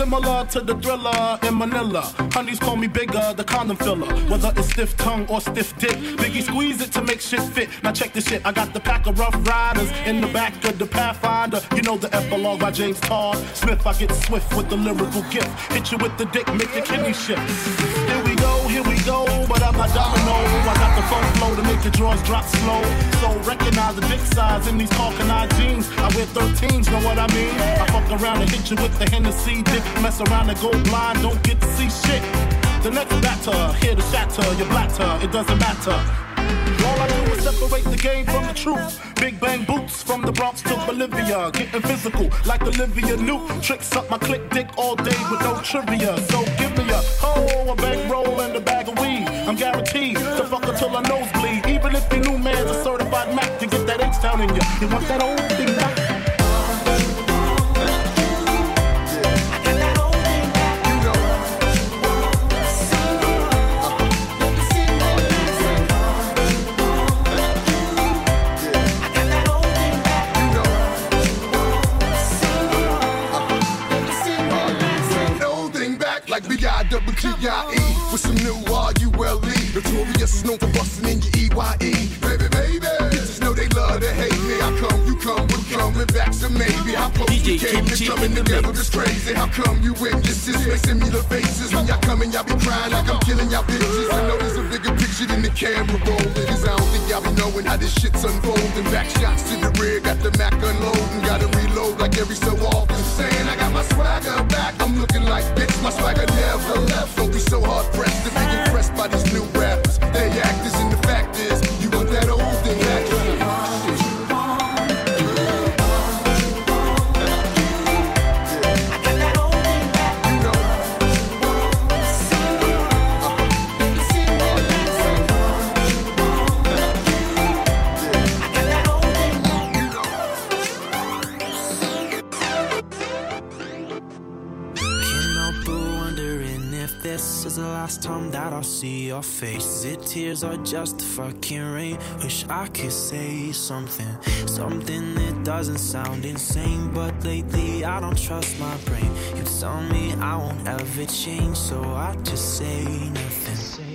[0.00, 2.00] similar to the thriller in Manila.
[2.32, 4.10] Honeys call me Biggie, the condom filler.
[4.30, 7.68] Whether it's stiff tongue or stiff dick, Biggie squeeze it to make shit fit.
[7.82, 10.78] Now check this shit, I got the pack of rough riders in the back of
[10.78, 11.60] the Pathfinder.
[11.76, 13.86] You know the epilogue by James Todd Smith.
[13.86, 15.50] I get swift with the lyrical gift.
[15.70, 18.09] Hit you with the dick, make your kidney shift.
[19.50, 20.36] But I'm not domino.
[20.70, 22.82] I got the phone flow to make your drawers drop slow.
[23.18, 25.26] So recognize the dick size in these Hawking
[25.58, 25.90] jeans.
[25.98, 27.50] I wear 13s, know what I mean?
[27.82, 29.82] I fuck around and hit you with the Hennessy dick.
[30.00, 32.22] Mess around and go blind, don't get to see shit.
[32.84, 35.98] The next batter, here to shatter your blatter, it doesn't matter.
[37.40, 39.00] Separate the game from the truth.
[39.16, 41.50] Big bang boots from the Bronx to Bolivia.
[41.52, 43.62] Getting physical like Olivia Newt.
[43.62, 46.18] Tricks up my click dick all day with no trivia.
[46.28, 49.26] So give me a hoe, a bankroll, and a bag of weed.
[49.48, 51.66] I'm guaranteed to fuck until I nosebleed.
[51.66, 54.62] Even if your new man's a certified Mac to get that H down in you.
[54.80, 55.79] You want that old thing
[77.40, 79.74] G-I-E with some new R-U-L-E.
[79.74, 82.08] Notorious known for busting in your E-Y-E.
[82.20, 82.49] Baby,
[86.00, 86.92] coming back to maybe?
[86.96, 89.34] How close DJ you came to coming together is crazy.
[89.34, 93.08] How come you witnesses facing me the faces when y'all coming, y'all be crying like
[93.08, 94.12] I'm killing y'all bitches.
[94.12, 96.46] I know there's a bigger picture than the camera rolling.
[96.48, 98.84] Cause I don't think y'all be knowing how this shit's unfolding.
[98.90, 101.20] Back shots to the rear, got the Mac unloading.
[101.20, 102.96] Gotta reload like every so often.
[102.96, 104.80] Saying I got my swagger back.
[104.80, 107.16] I'm looking like bitch, my swagger never left.
[107.16, 109.98] Don't be so hard pressed to be impressed by these new rappers.
[110.16, 110.79] They actors and
[139.40, 139.64] face.
[139.64, 141.98] Is it tears or just fucking rain?
[142.22, 144.14] Wish I could say something,
[144.46, 146.90] something that doesn't sound insane.
[146.92, 149.10] But lately I don't trust my brain.
[149.36, 153.89] You tell me I won't ever change, so I just say nothing.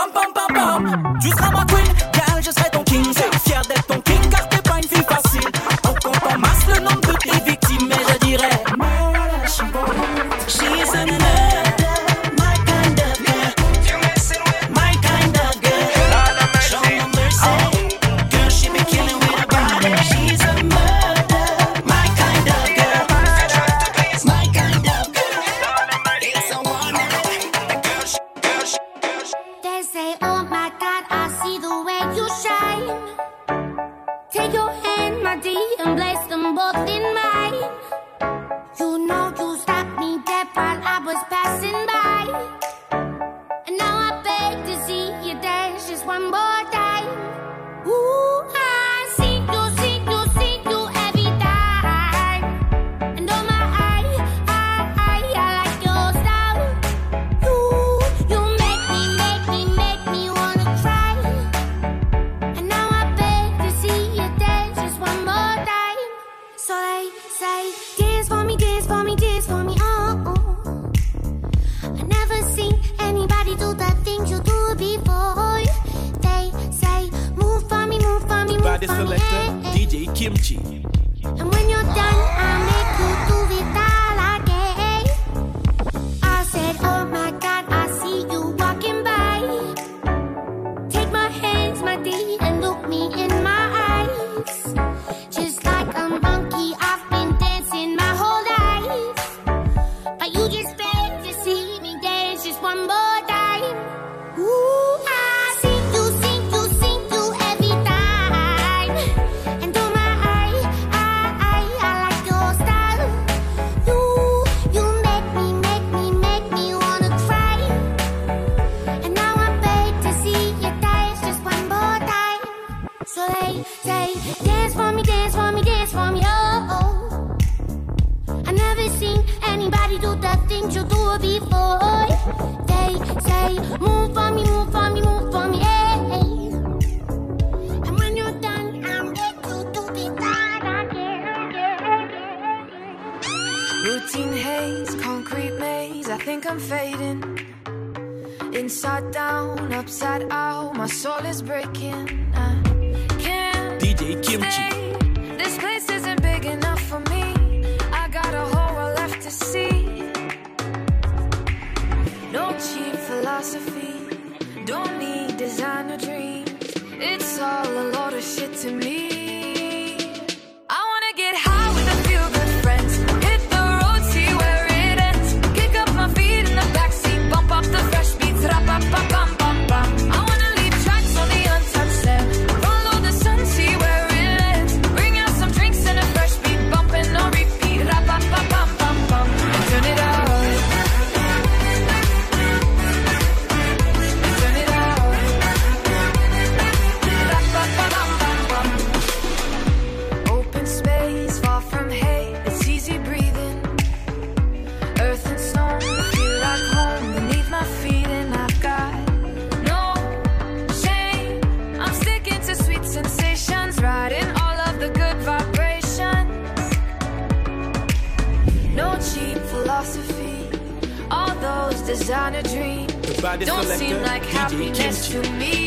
[0.00, 3.04] Pam pam pam pam, tu seras ma queen, car je serai ton king.
[3.44, 3.79] Fier d'être
[149.00, 150.76] Inside down, upside out.
[150.76, 152.30] My soul is breaking.
[152.34, 152.60] I
[153.18, 154.50] can't DJ Kimchi.
[154.50, 155.36] stay.
[155.38, 157.24] This place isn't big enough for me.
[157.92, 160.12] I got a whole world left to see.
[162.30, 163.94] No cheap philosophy.
[164.66, 166.50] Don't need designer dreams.
[167.00, 168.99] It's all a load of shit to me.
[223.46, 225.59] Don't seem like happiness to me.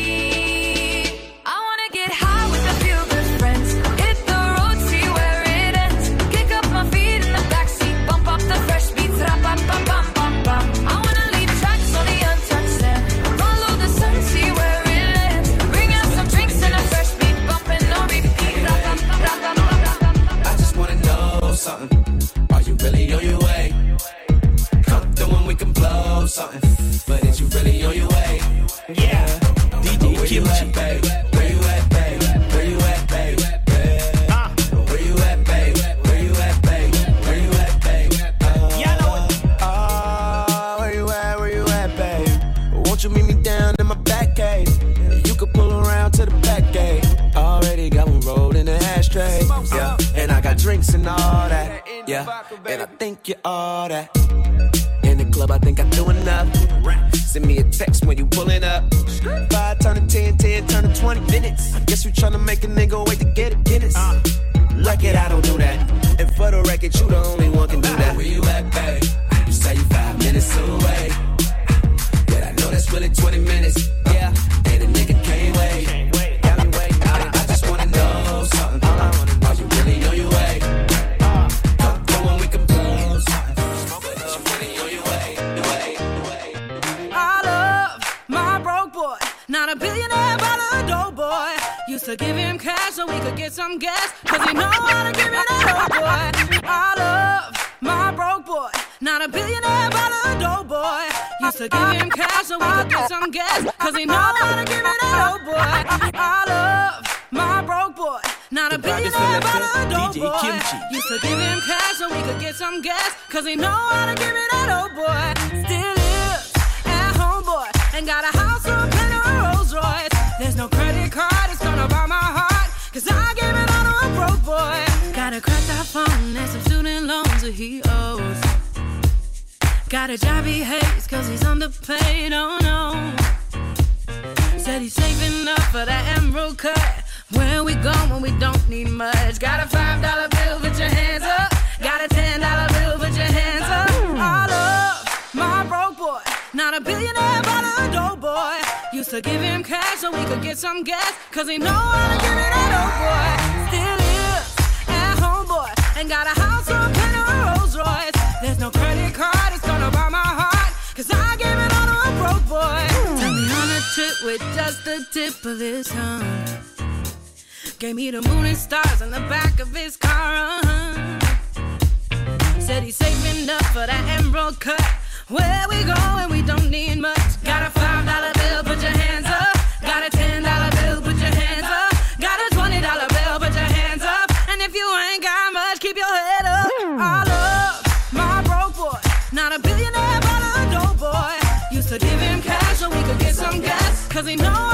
[51.06, 51.86] And all that.
[52.06, 54.08] Yeah, and I think you're all that.
[55.02, 56.48] In the club, I think I do enough.
[57.14, 58.82] Send me a text when you pulling up.
[59.50, 61.78] Five turn to 10, 10 turn to 20 minutes.
[61.86, 63.96] Guess you tryna make a nigga wait to get a Guinness.
[64.86, 65.78] Record, I don't do that.
[66.20, 68.16] And for the record, you the only one can do that.
[68.16, 69.02] Where you at, babe?
[69.46, 71.10] You say you five minutes away.
[72.26, 73.88] But I know that's really 20 minutes.
[74.06, 74.28] Yeah,
[74.66, 76.13] and a nigga can't wait.
[92.14, 95.12] To give him cash so we could get some gas, cause he know how to
[95.18, 96.62] give me that dope boy.
[96.62, 101.10] I love my broke boy, not a billionaire, but a dope boy.
[101.40, 104.54] Used to give him cash so we could get some gas, cause he know how
[104.54, 106.12] to give me that dope boy.
[106.14, 107.02] I love
[107.32, 108.20] my broke boy,
[108.52, 110.38] not a billionaire, but a dope boy.
[110.38, 110.76] Kimchi.
[110.94, 114.06] Used to give him cash so we could get some gas, cause he know how
[114.06, 115.34] to give me that dope boy.
[115.66, 116.52] Still lives
[116.86, 118.64] at home, boy, and got a house
[126.34, 128.40] that some student loans that he owes.
[129.88, 133.14] Got a job he hates, cause he's underpaid, oh no.
[134.58, 137.04] Said he's saving up for that emerald cut.
[137.32, 139.38] Where we go when we don't need much?
[139.38, 141.52] Got a five dollar bill, put your hands up.
[141.80, 143.90] Got a ten dollar bill, put your hands up.
[144.18, 146.22] I love my broke boy,
[146.52, 148.58] not a billionaire, but a dope boy.
[148.92, 152.08] Used to give him cash so we could get some gas, cause he know how
[152.12, 153.78] to give me that dope boy.
[153.78, 154.13] Still
[156.04, 158.12] and got a house on a Rolls Royce.
[158.42, 161.96] There's no credit card, it's gonna buy my heart, cause I gave it all to
[162.08, 162.84] a broke boy.
[163.20, 166.24] Took me on a trip with just the tip of his tongue.
[167.78, 170.34] Gave me the moon and stars in the back of his car.
[170.36, 171.20] Uh-huh.
[172.60, 174.84] Said he's saving up for that emerald cut.
[175.28, 177.42] Where we go when we don't need much.
[177.44, 177.70] Got a
[194.14, 194.73] cause he know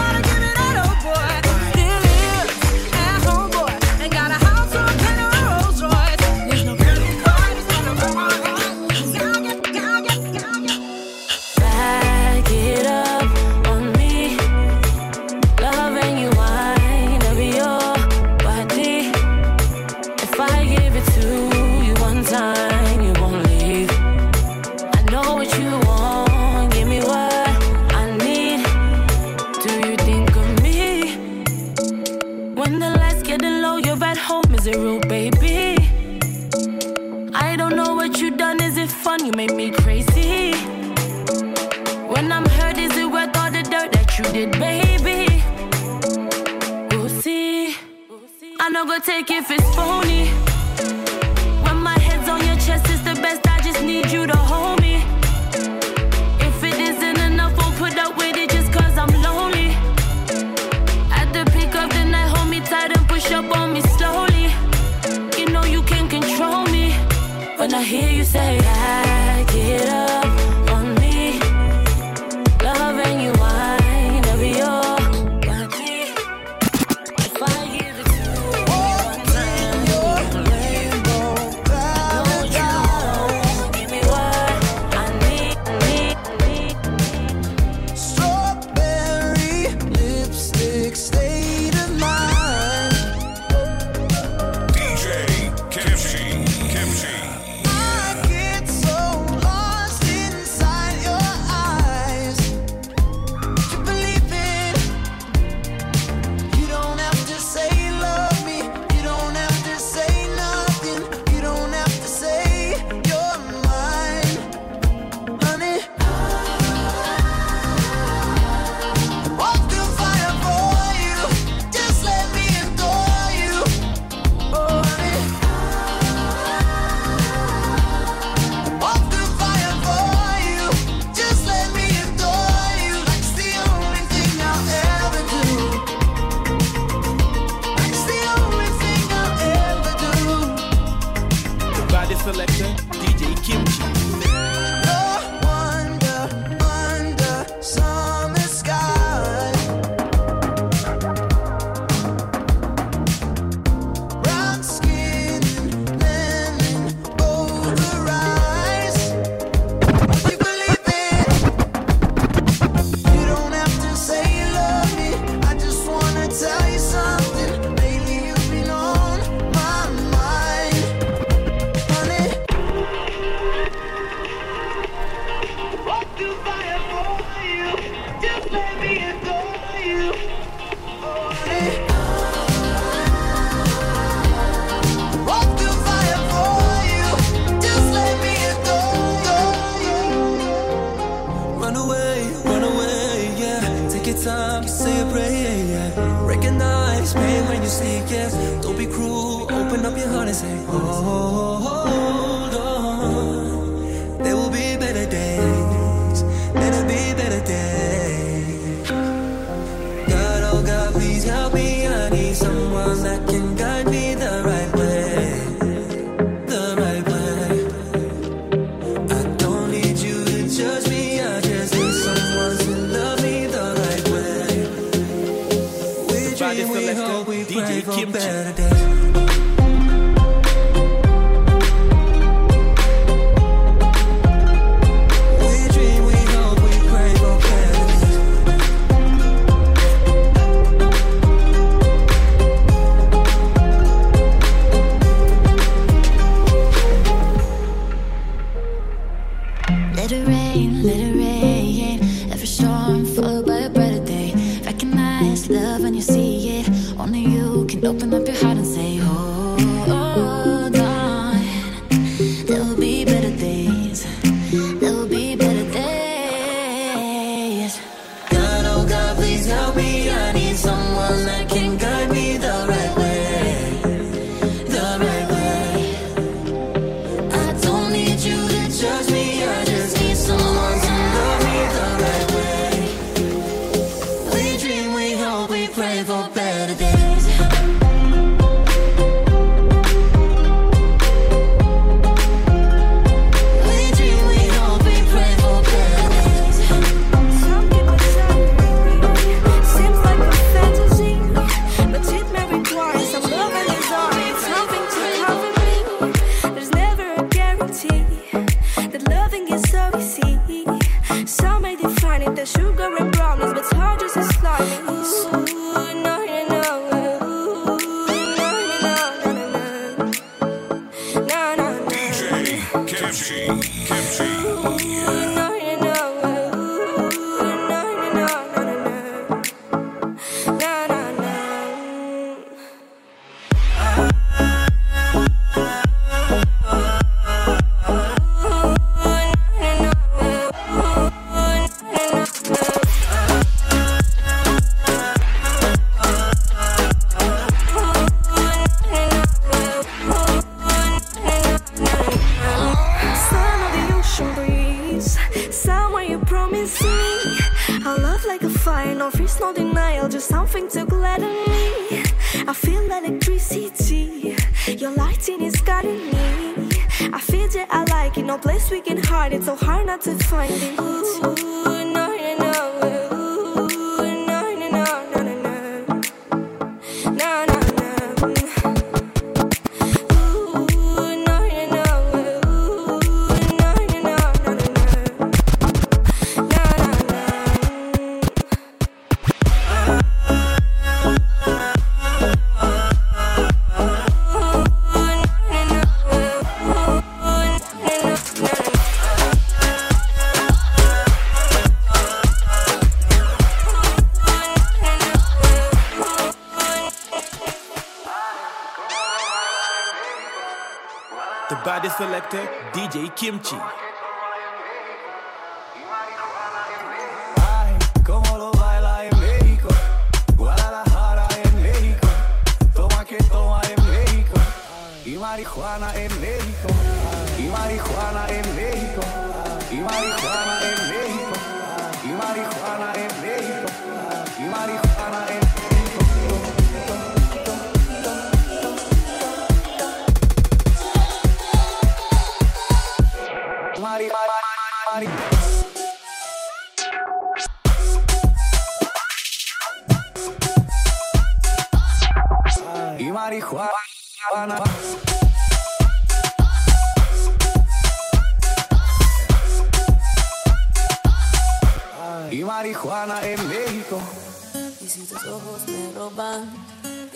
[412.30, 413.56] DJ Kimchi.
[417.36, 419.68] Ay, cómo lo baila en México,
[420.36, 422.06] Guadalajara en México,
[422.72, 424.38] toma que toma en México,
[425.04, 426.68] y marihuana en México,
[427.36, 428.69] y marihuana en México.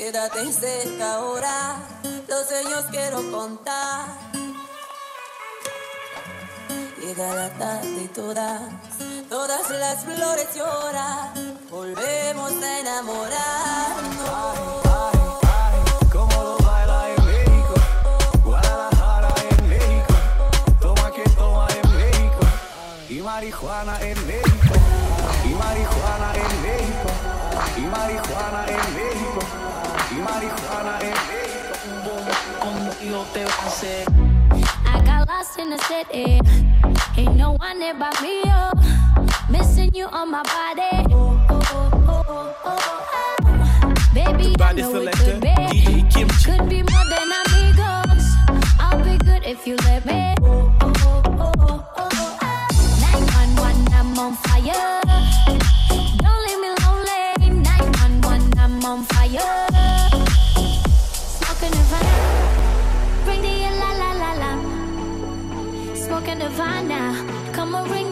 [0.04, 1.76] Quédate cerca ahora,
[2.28, 4.04] los sueños quiero contar.
[7.00, 8.60] Llega la tarde y todas,
[9.30, 11.58] todas las flores lloran.
[11.70, 14.74] Volvemos a enamorarnos.
[23.24, 24.74] marihuana en México,
[25.44, 27.10] y marihuana en México,
[27.78, 29.13] y marihuana en México.
[30.36, 30.40] I
[35.06, 36.40] got lost in the city.
[37.16, 38.72] Ain't no one there but me, oh.
[39.48, 41.04] Missing you on my body.
[44.12, 46.02] Baby, the know selector, could be.
[46.44, 48.26] Could be more than amigos.
[48.80, 50.34] I'll be good if you let me.
[53.00, 55.03] Nine one one, I'm on fire.
[66.24, 67.52] talking divine now.
[67.52, 68.03] Come on, ring.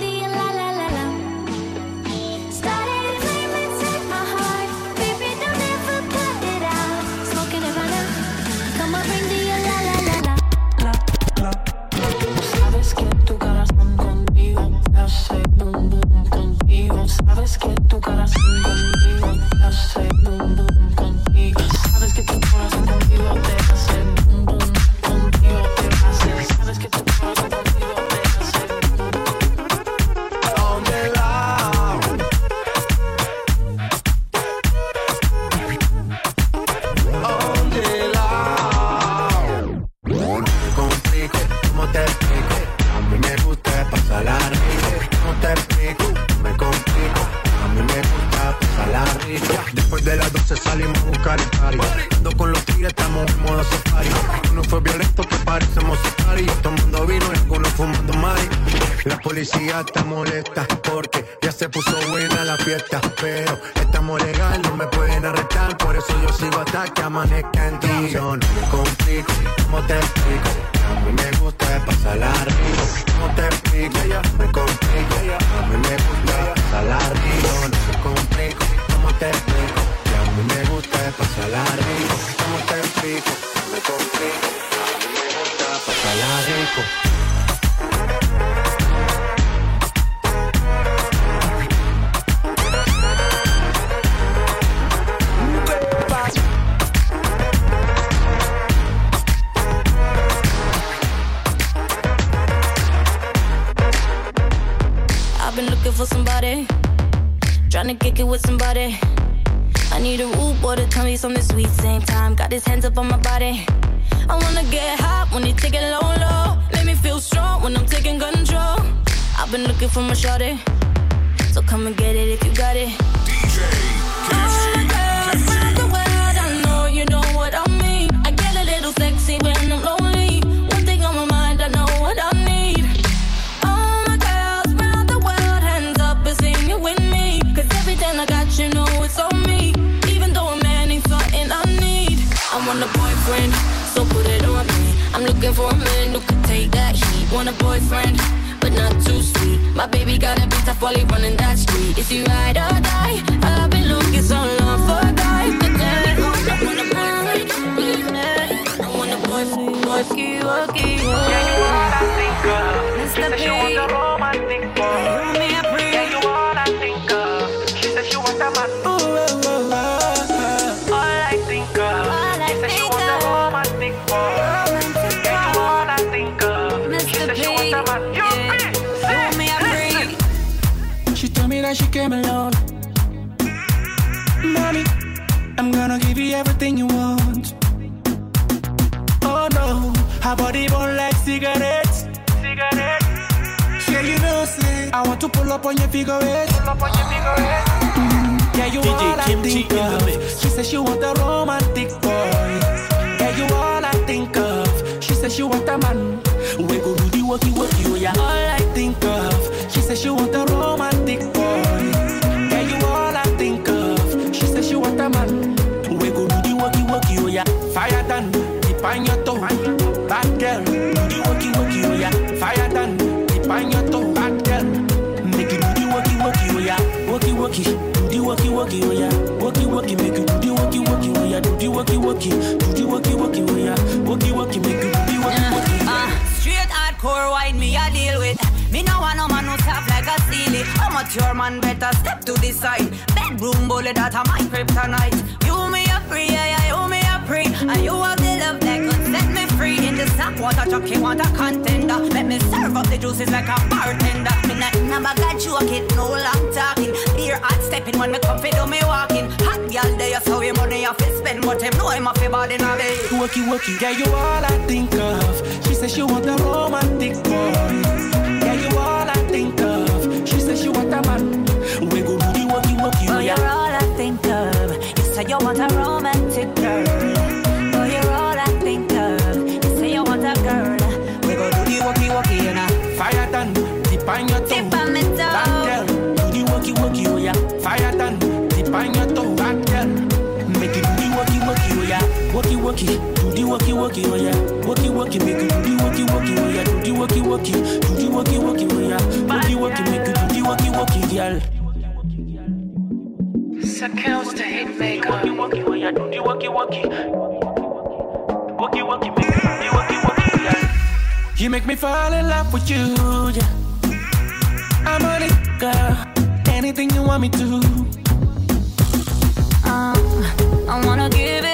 [143.32, 143.54] A boyfriend,
[143.94, 144.94] so put it on me.
[145.14, 147.32] I'm looking for a man who can take that heat.
[147.32, 148.18] Want a boyfriend,
[148.60, 149.60] but not too sweet.
[149.74, 151.98] My baby got a beat tough while he running that street.
[151.98, 153.22] Is he ride or die?
[153.42, 157.52] I've been looking so long for a guy, but then I want a boyfriend.
[158.80, 161.71] I want a boyfriend, walkie, walkie, Yeah,
[195.52, 196.48] pull up on your figure eight.
[196.48, 196.58] Eh.
[196.58, 198.56] Pull up on your figure eight.
[198.56, 200.06] Yeah, you DJ all I think G in the of.
[200.06, 200.40] mix.
[200.40, 202.30] She said she want a romantic boy.
[203.20, 205.02] Yeah, you all I think of.
[205.02, 206.20] She said she want a man.
[206.58, 208.14] We go do the worky worky, oh yeah.
[208.16, 209.72] All I think of.
[209.72, 210.71] She said she want a romantic
[227.52, 229.10] Worky, do the worky worky, oh yeah.
[229.36, 231.40] Worky worky, make you do the worky worky, oh yeah.
[231.40, 233.76] Do the worky worky, do the worky worky, oh yeah.
[234.08, 235.84] Worky worky, make you do the worky worky.
[235.84, 238.40] Uh, straight hardcore wine me I deal with.
[238.72, 240.62] Me no want no man who soft like a steely.
[240.80, 242.88] I'm a your man better step to the side.
[243.14, 245.20] Bedroom bullet that a my kryptonite.
[245.44, 247.52] You me a free, yeah, yeah, you me a free.
[247.68, 248.21] And you have
[250.42, 251.94] water chucky want a contender.
[251.94, 252.08] Uh.
[252.16, 254.34] Let me serve up the juices like a bartender.
[254.48, 256.92] Me not never got joke it, no long talking.
[257.16, 259.30] Beer hot stepping when me come fi do me walking.
[259.46, 262.52] Hot girl there, so him money I fi spend, but him know him a bad
[262.52, 262.98] in a bed.
[263.18, 265.34] Worky worky, yeah, you all I think of.
[265.66, 266.51] She said she want a romantic
[293.92, 294.32] the worky worky, oh yeah.
[294.66, 296.64] Worky worky, make you do the worky worky, oh yeah.
[296.64, 297.58] Do the worky worky, do
[297.94, 299.00] the worky worky, oh yeah.
[299.28, 301.36] Worky worky, make you do the worky worky, girl.
[303.62, 305.10] Seconds to hit maker.
[305.10, 305.90] Worky worky, oh yeah.
[305.90, 306.82] Do the worky worky.
[308.58, 310.62] Worky worky, make you do the worky worky, girl.
[311.36, 312.94] You make me fall in love with you,
[313.34, 313.48] yeah.
[314.86, 315.96] I'm on it, girl.
[316.46, 317.60] Anything you want me to.
[319.64, 319.94] Uh,
[320.68, 321.51] I wanna give it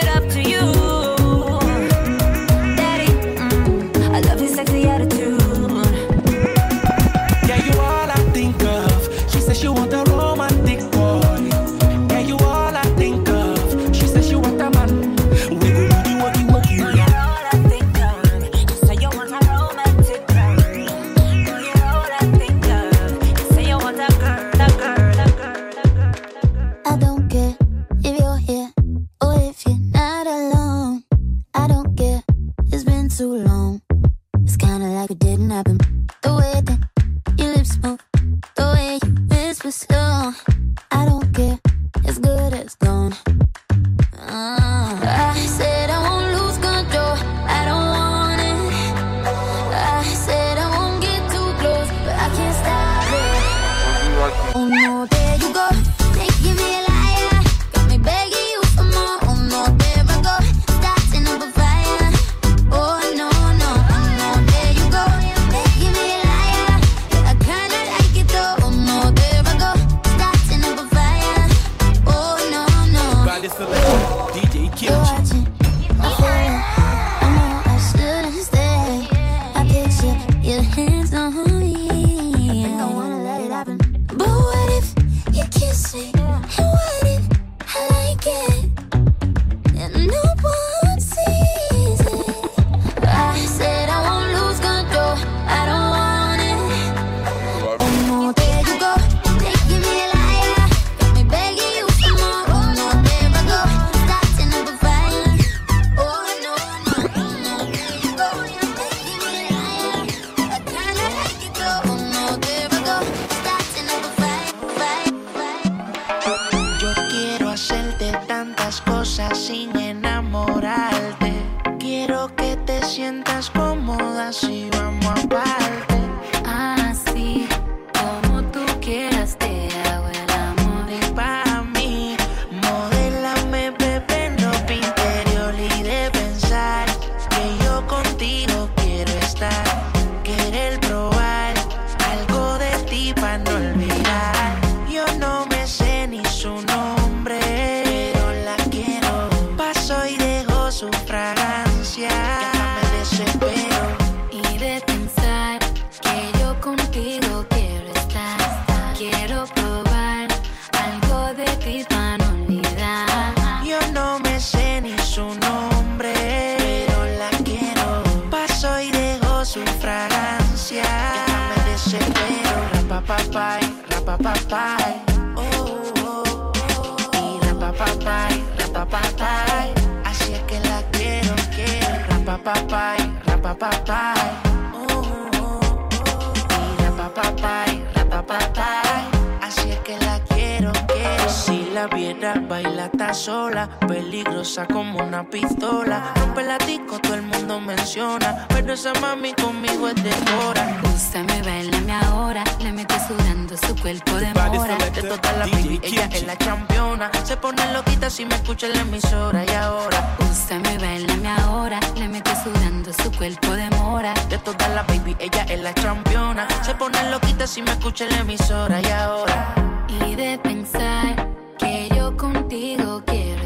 [216.63, 219.55] Se pone loquita si me escucha en la emisora y ahora.
[219.87, 221.29] Y de pensar
[221.59, 223.38] que yo contigo quiero.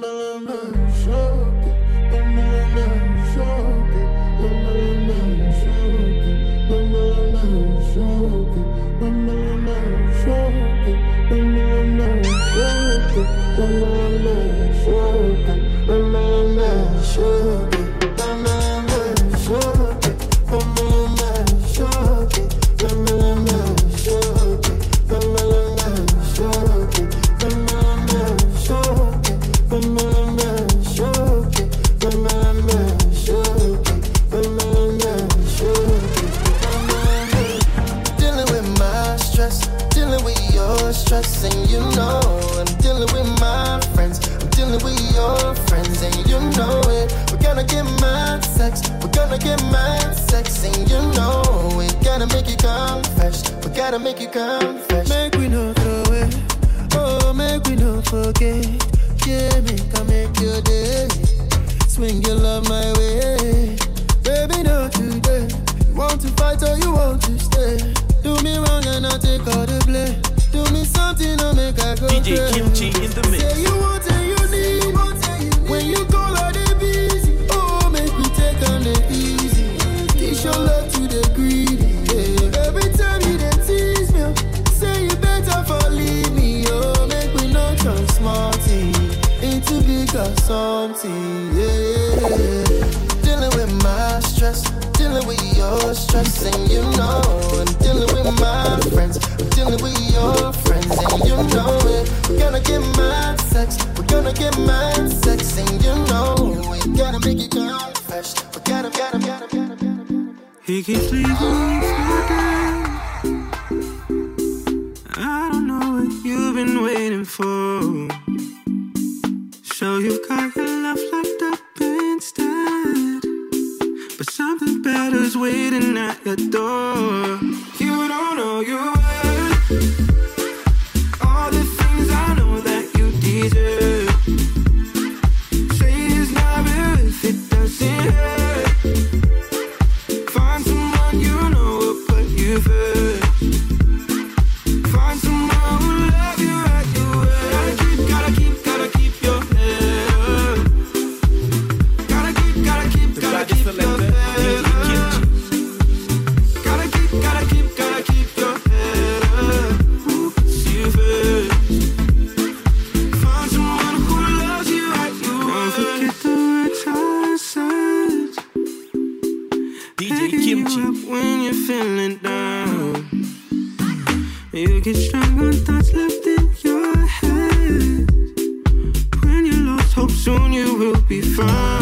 [0.00, 0.61] la la la
[54.32, 54.71] come
[170.02, 170.80] DJ Kimchi.
[170.80, 173.06] You when you're feeling down,
[174.52, 178.10] you get strong on thoughts left in your head.
[179.22, 181.81] When you lost hope, soon you will be found.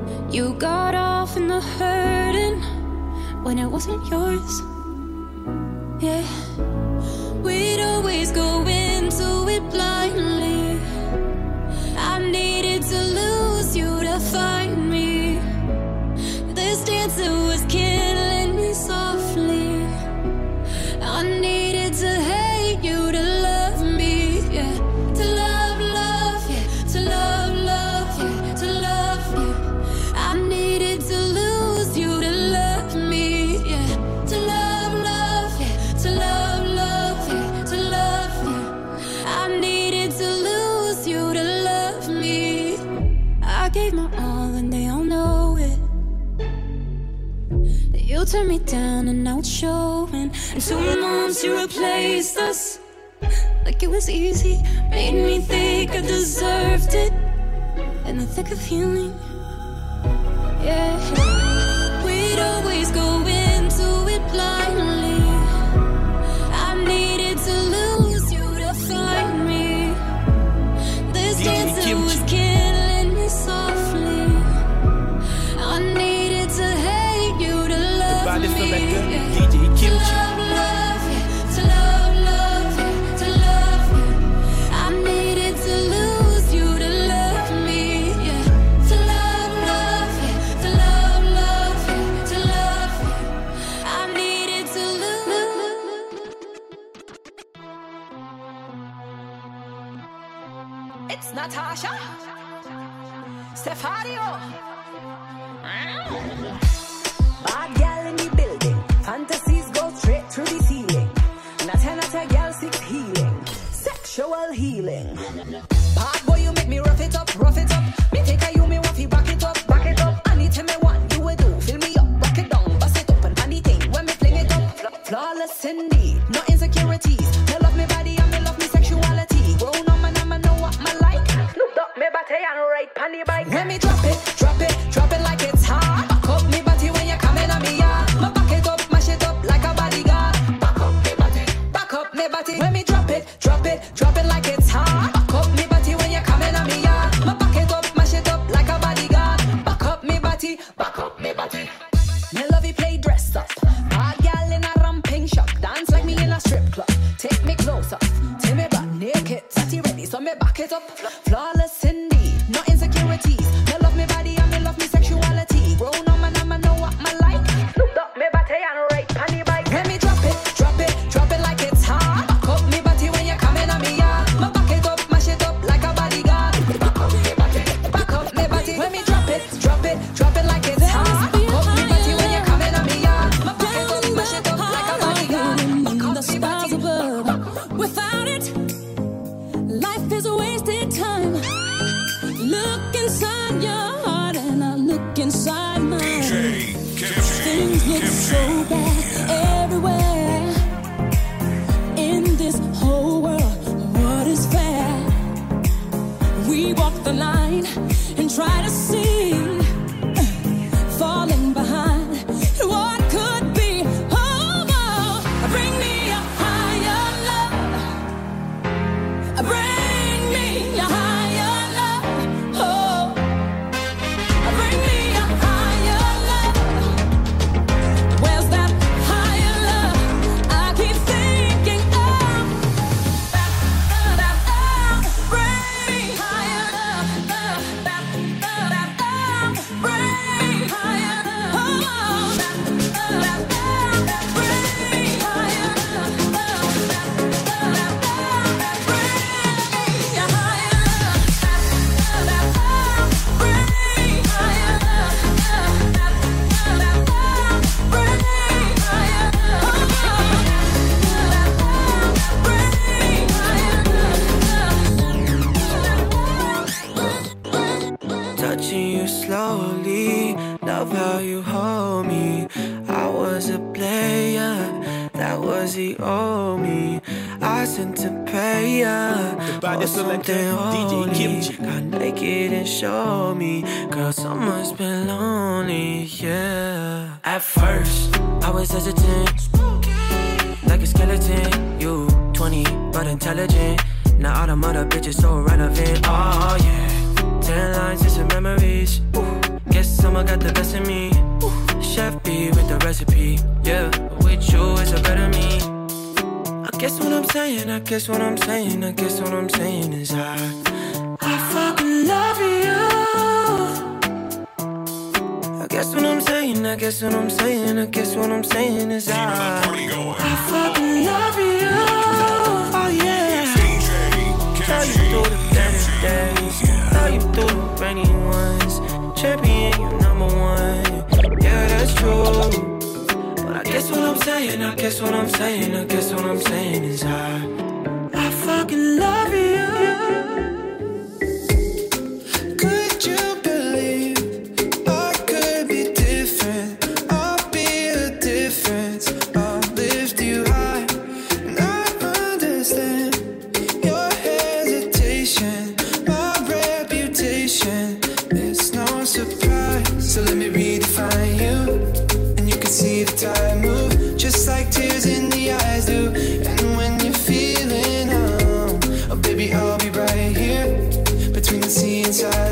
[0.31, 2.61] You got off in the hurting
[3.43, 4.61] when it wasn't yours.
[6.01, 6.25] Yeah,
[7.43, 10.50] we'd always go into it blindly.
[48.41, 50.31] turn me down and out showing.
[50.53, 52.79] And two months you replaced us.
[53.65, 54.57] Like it was easy,
[54.89, 57.13] made me think I deserved it.
[58.05, 59.13] In the thick of healing,
[60.63, 62.03] yeah.
[62.03, 64.80] We'd always go into it blind.
[101.13, 101.89] It's Natasha.
[103.53, 104.39] Stefario.
[371.59, 372.50] Between the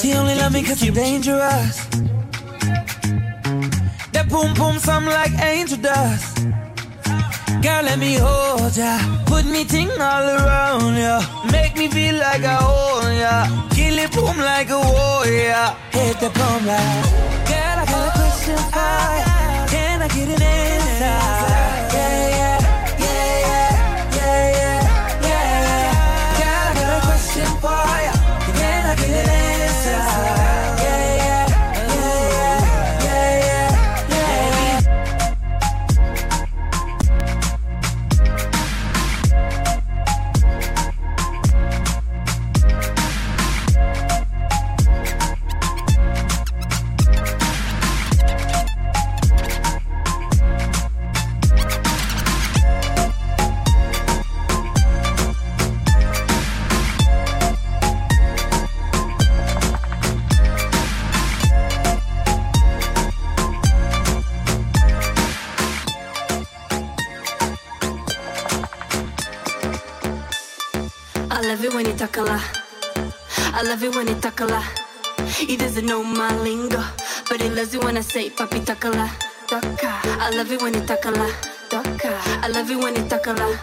[0.00, 1.86] She only love me cause I'm dangerous.
[4.12, 6.38] That boom boom something like angel dust.
[7.62, 8.98] Girl, let me hold ya.
[9.26, 11.20] Put me ting all around ya.
[11.50, 13.68] Make me feel like I own ya.
[13.70, 15.74] Kill it boom like a warrior.
[15.90, 17.04] Hit the boom like.
[17.50, 19.66] Girl, I got a question for ya.
[19.72, 21.18] Can I get an answer?
[21.94, 22.47] Yeah, yeah.
[72.18, 72.40] tackala.
[73.54, 74.60] I love it when he it tackala.
[75.38, 76.82] He doesn't know my lingo,
[77.28, 79.08] but he loves it when I say papi tackala.
[79.46, 80.00] Taka.
[80.18, 81.30] I love it when it tackala.
[81.70, 82.18] Taka.
[82.42, 83.56] I love it when he it tackala.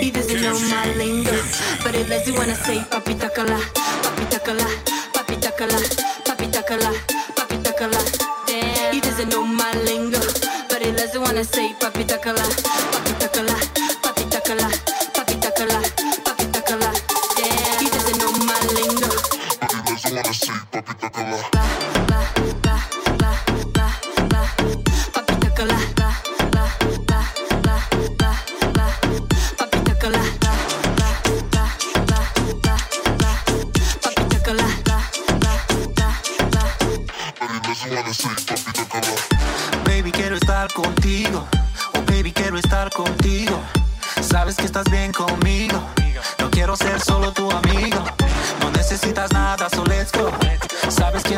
[0.00, 1.36] He doesn't know my lingo,
[1.82, 3.58] but he loves it when I say papi tackala.
[4.04, 4.66] Papi tackala.
[5.12, 5.78] Papi tackala.
[6.24, 6.90] Papi tackala.
[7.36, 8.00] Papi tackala.
[8.46, 8.94] Damn.
[8.94, 10.20] He doesn't know my lingo,
[10.70, 12.44] but he loves it when I say papi tackala.
[12.92, 13.54] Papi tackala.
[14.00, 14.83] Papi tackala.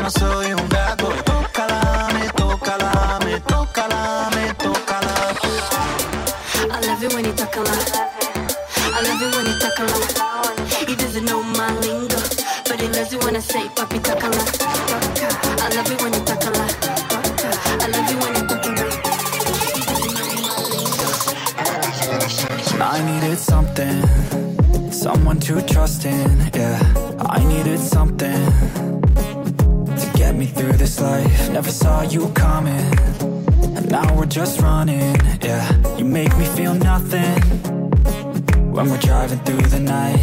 [0.07, 0.76] no soy un
[34.37, 35.65] just running, yeah.
[35.97, 37.41] You make me feel nothing
[38.71, 40.19] When we're driving through the night.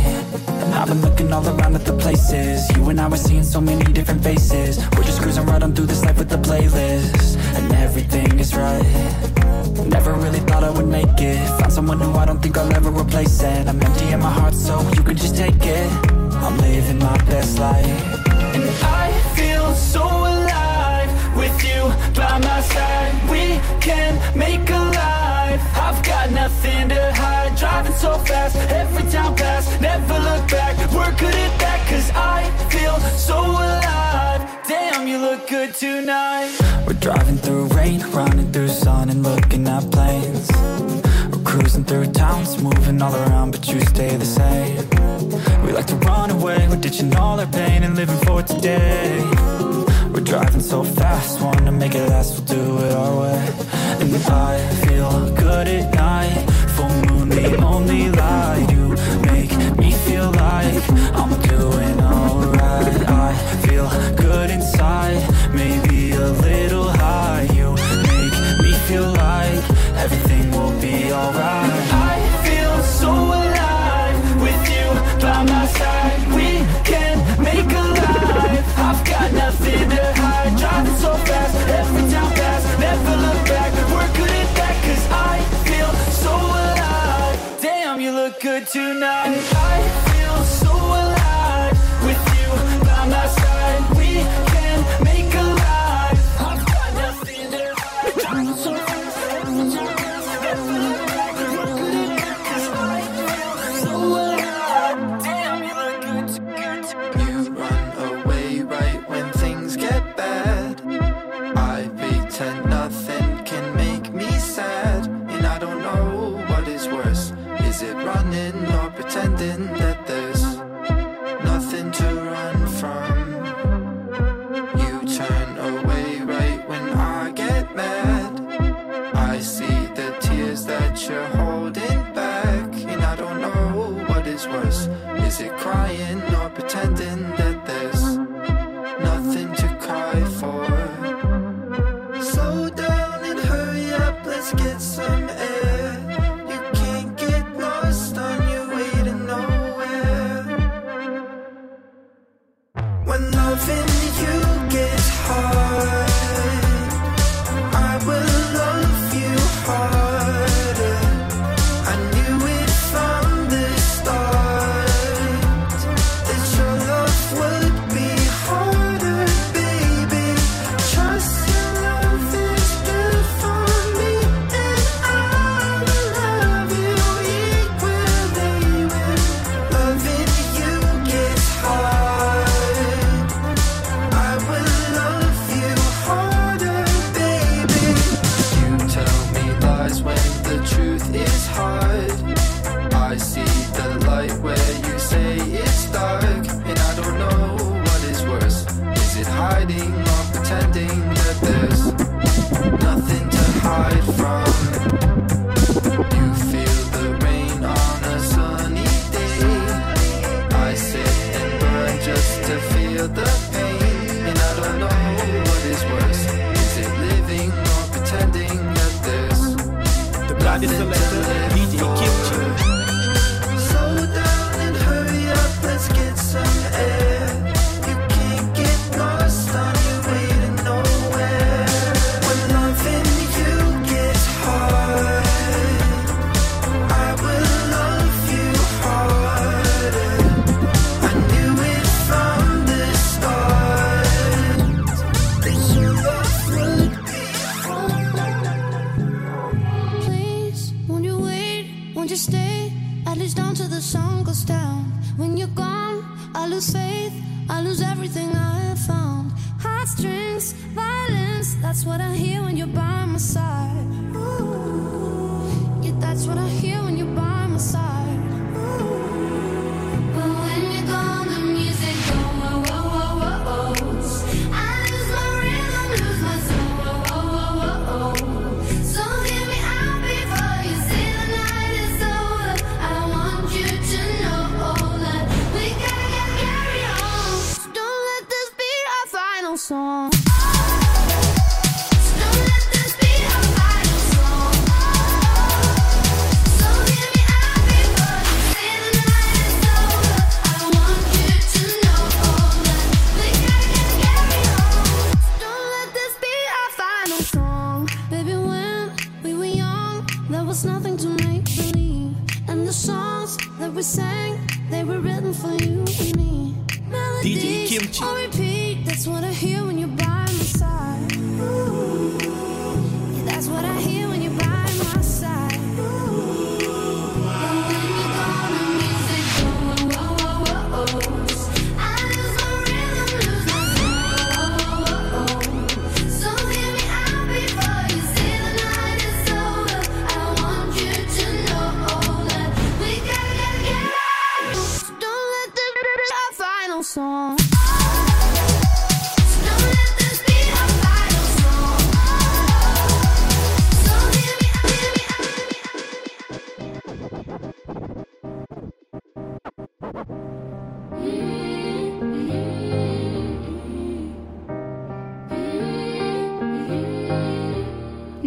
[0.46, 2.60] And I've been looking all around at the places.
[2.76, 4.78] You and I were seeing so many different faces.
[4.94, 7.36] We're just cruising right on through this life with the playlist.
[7.56, 8.86] And everything is right.
[9.84, 11.44] Never really thought I would make it.
[11.58, 13.42] Find someone who I don't think I'll ever replace.
[13.42, 15.90] And I'm empty in my heart so you can just take it.
[16.44, 18.00] I'm living my best life.
[18.54, 18.62] And
[19.02, 21.82] I feel so alive with you
[22.14, 23.33] by my side
[23.84, 25.62] can make a life.
[25.76, 27.54] I've got nothing to hide.
[27.56, 32.40] Driving so fast, every town pass Never look back, we're good at that Cause I
[32.72, 32.96] feel
[33.28, 34.42] so alive.
[34.66, 36.50] Damn, you look good tonight.
[36.86, 40.48] We're driving through rain Running through sun and looking at planes.
[41.30, 44.76] We're cruising through towns Moving all around but you stay the same.
[45.64, 49.22] We like to run away We're ditching all our pain and living for today.
[50.12, 53.73] We're driving so fast, wanna make it last, we'll do it our way.
[54.12, 56.44] I feel good at night.
[57.08, 58.88] Moon, the only light You
[59.22, 61.33] make me feel like I'm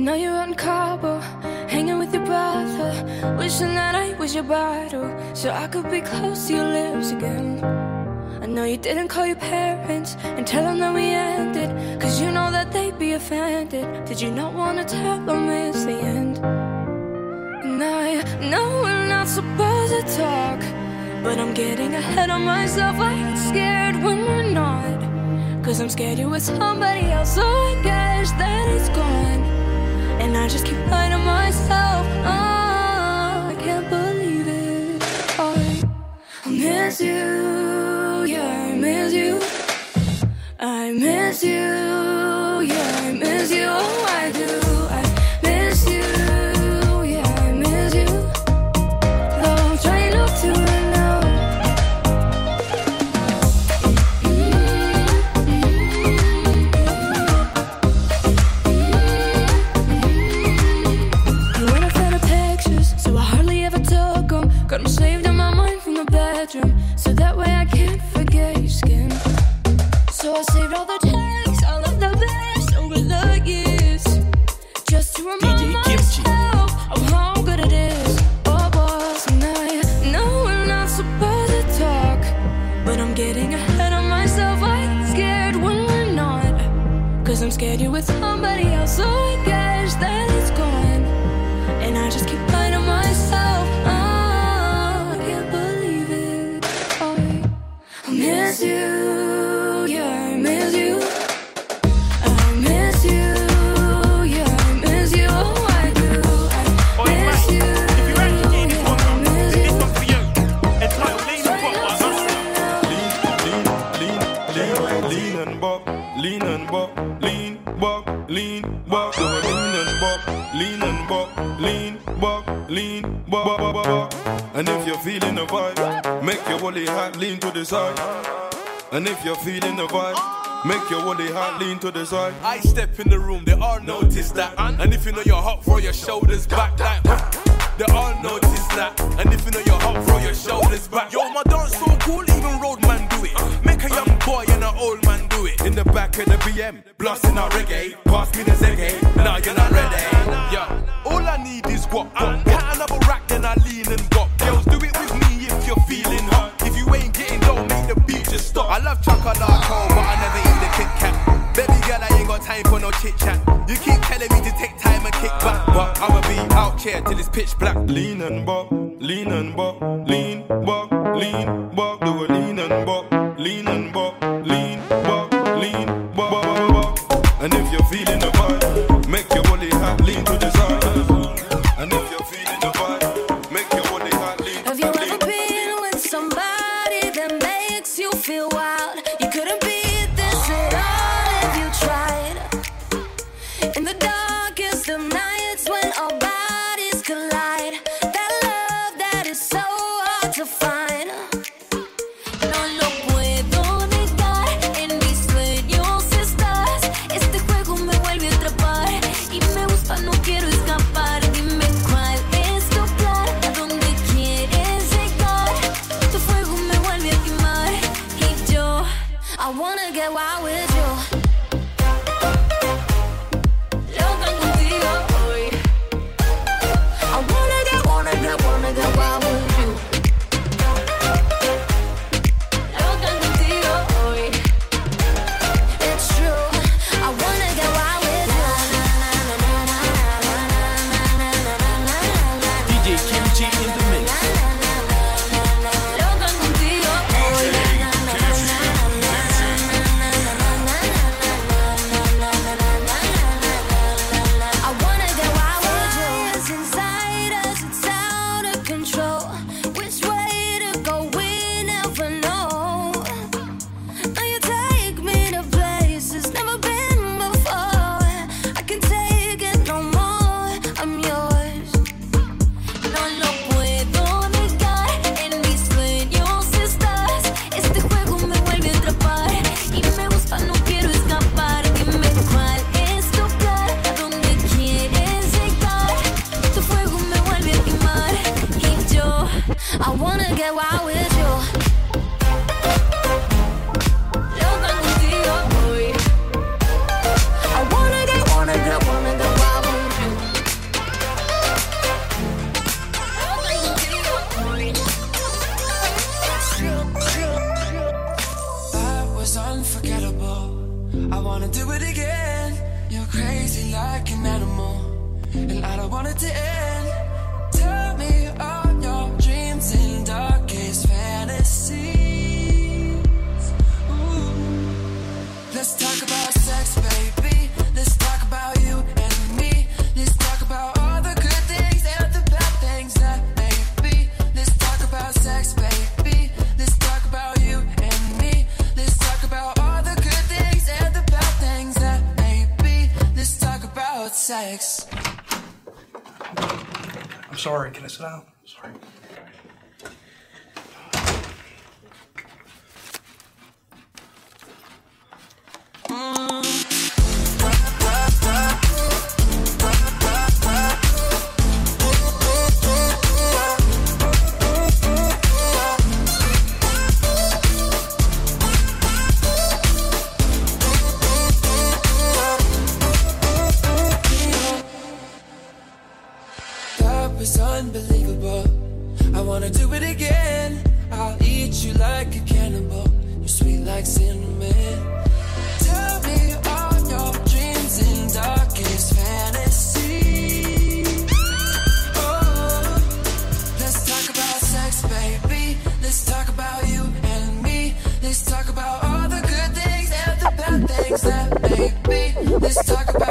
[0.08, 1.20] Now you're on Cabo,
[1.68, 2.94] hanging with your brother.
[3.38, 7.62] Wishing that I was your bottle, so I could be close to your lips again.
[8.42, 12.32] I know you didn't call your parents and tell them that we ended, cause you
[12.32, 14.06] know that they'd be offended.
[14.06, 16.38] Did you not wanna tell them it's the end?
[16.38, 20.62] And I know we're not supposed to talk,
[21.22, 22.96] but I'm getting ahead of myself.
[22.98, 25.00] I get scared when we're not,
[25.66, 29.57] cause I'm scared you're with somebody else, so I guess that it's gone.
[30.28, 32.06] And I just keep lying to myself.
[32.26, 35.02] Oh, I can't believe it.
[35.40, 35.82] I,
[36.44, 38.26] I miss you.
[38.34, 39.40] Yeah, I miss you.
[40.60, 42.37] I miss you.
[124.98, 127.98] You're feeling the vibe, make your woolly hat lean to the side.
[128.92, 132.34] And if you're feeling the vibe, make your woolly hat lean to the side.
[132.44, 134.54] I step in the room, they all notice that.
[134.58, 137.04] And if you know you're hot, throw your shoulders back like.
[137.78, 139.00] They all notice that.
[139.20, 141.14] And if you know you're hot, throw your shoulders back.
[141.14, 143.66] Yo, my dance so cool, even roadman do it.
[143.66, 145.62] Make a young boy and an old man do it.
[145.62, 147.94] In the back of the BM, blasting our reggae.
[148.06, 150.02] Pass me the Zegay, now you're not ready.
[150.54, 150.62] Yo,
[151.06, 152.12] all I need is guap.
[152.14, 152.44] guap.
[152.46, 154.37] Get another rack, then I lean and bop.
[158.88, 161.16] Love chocolate, but I never eat the Kit Kat.
[161.58, 163.40] Baby girl, I ain't got time for no chit chat.
[163.68, 167.02] You keep telling me to take time and kick back, but I'ma be out here
[167.02, 167.76] till it's pitch black.
[167.96, 170.90] Lean and bop, lean and bop, lean, bop,
[171.22, 173.06] lean, bop, do a lean and bop,
[173.38, 174.14] lean and bop,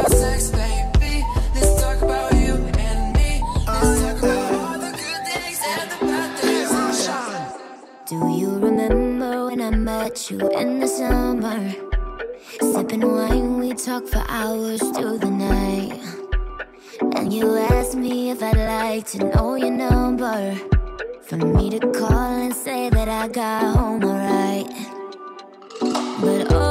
[0.08, 0.14] Do
[8.38, 11.72] you remember when I met you in the summer?
[12.60, 16.00] Sipping wine, we talked for hours through the night.
[17.16, 20.54] And you asked me if I'd like to know your number.
[21.22, 24.68] For me to call and say that I got home alright.
[26.20, 26.65] But oh,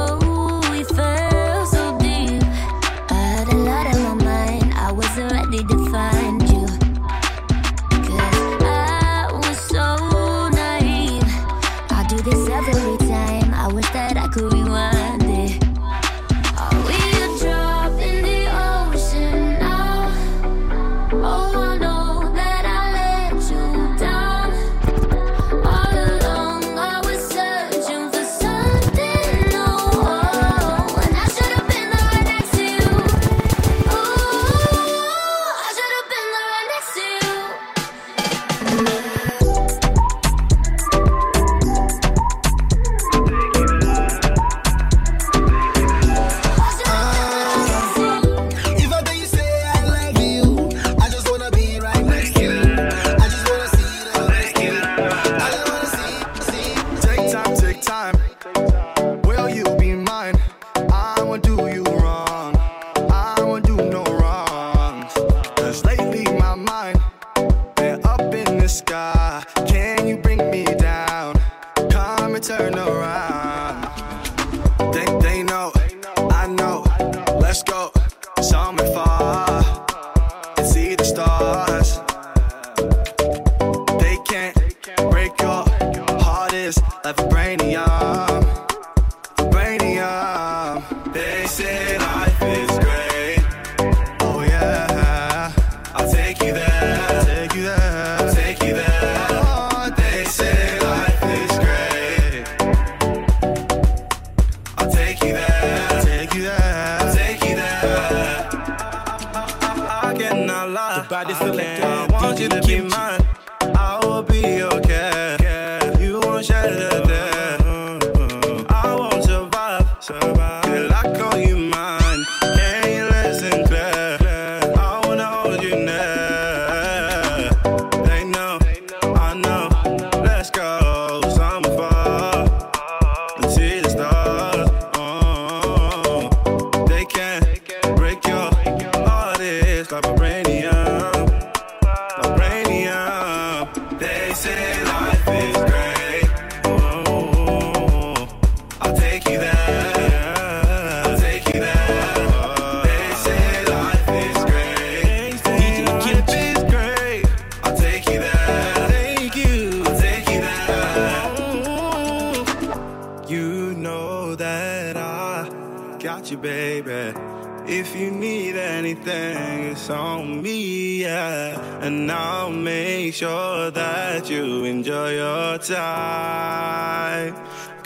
[111.16, 111.86] by the selector.
[111.86, 113.25] I want you to be mine.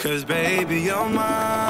[0.01, 1.70] Cause baby, you're mine.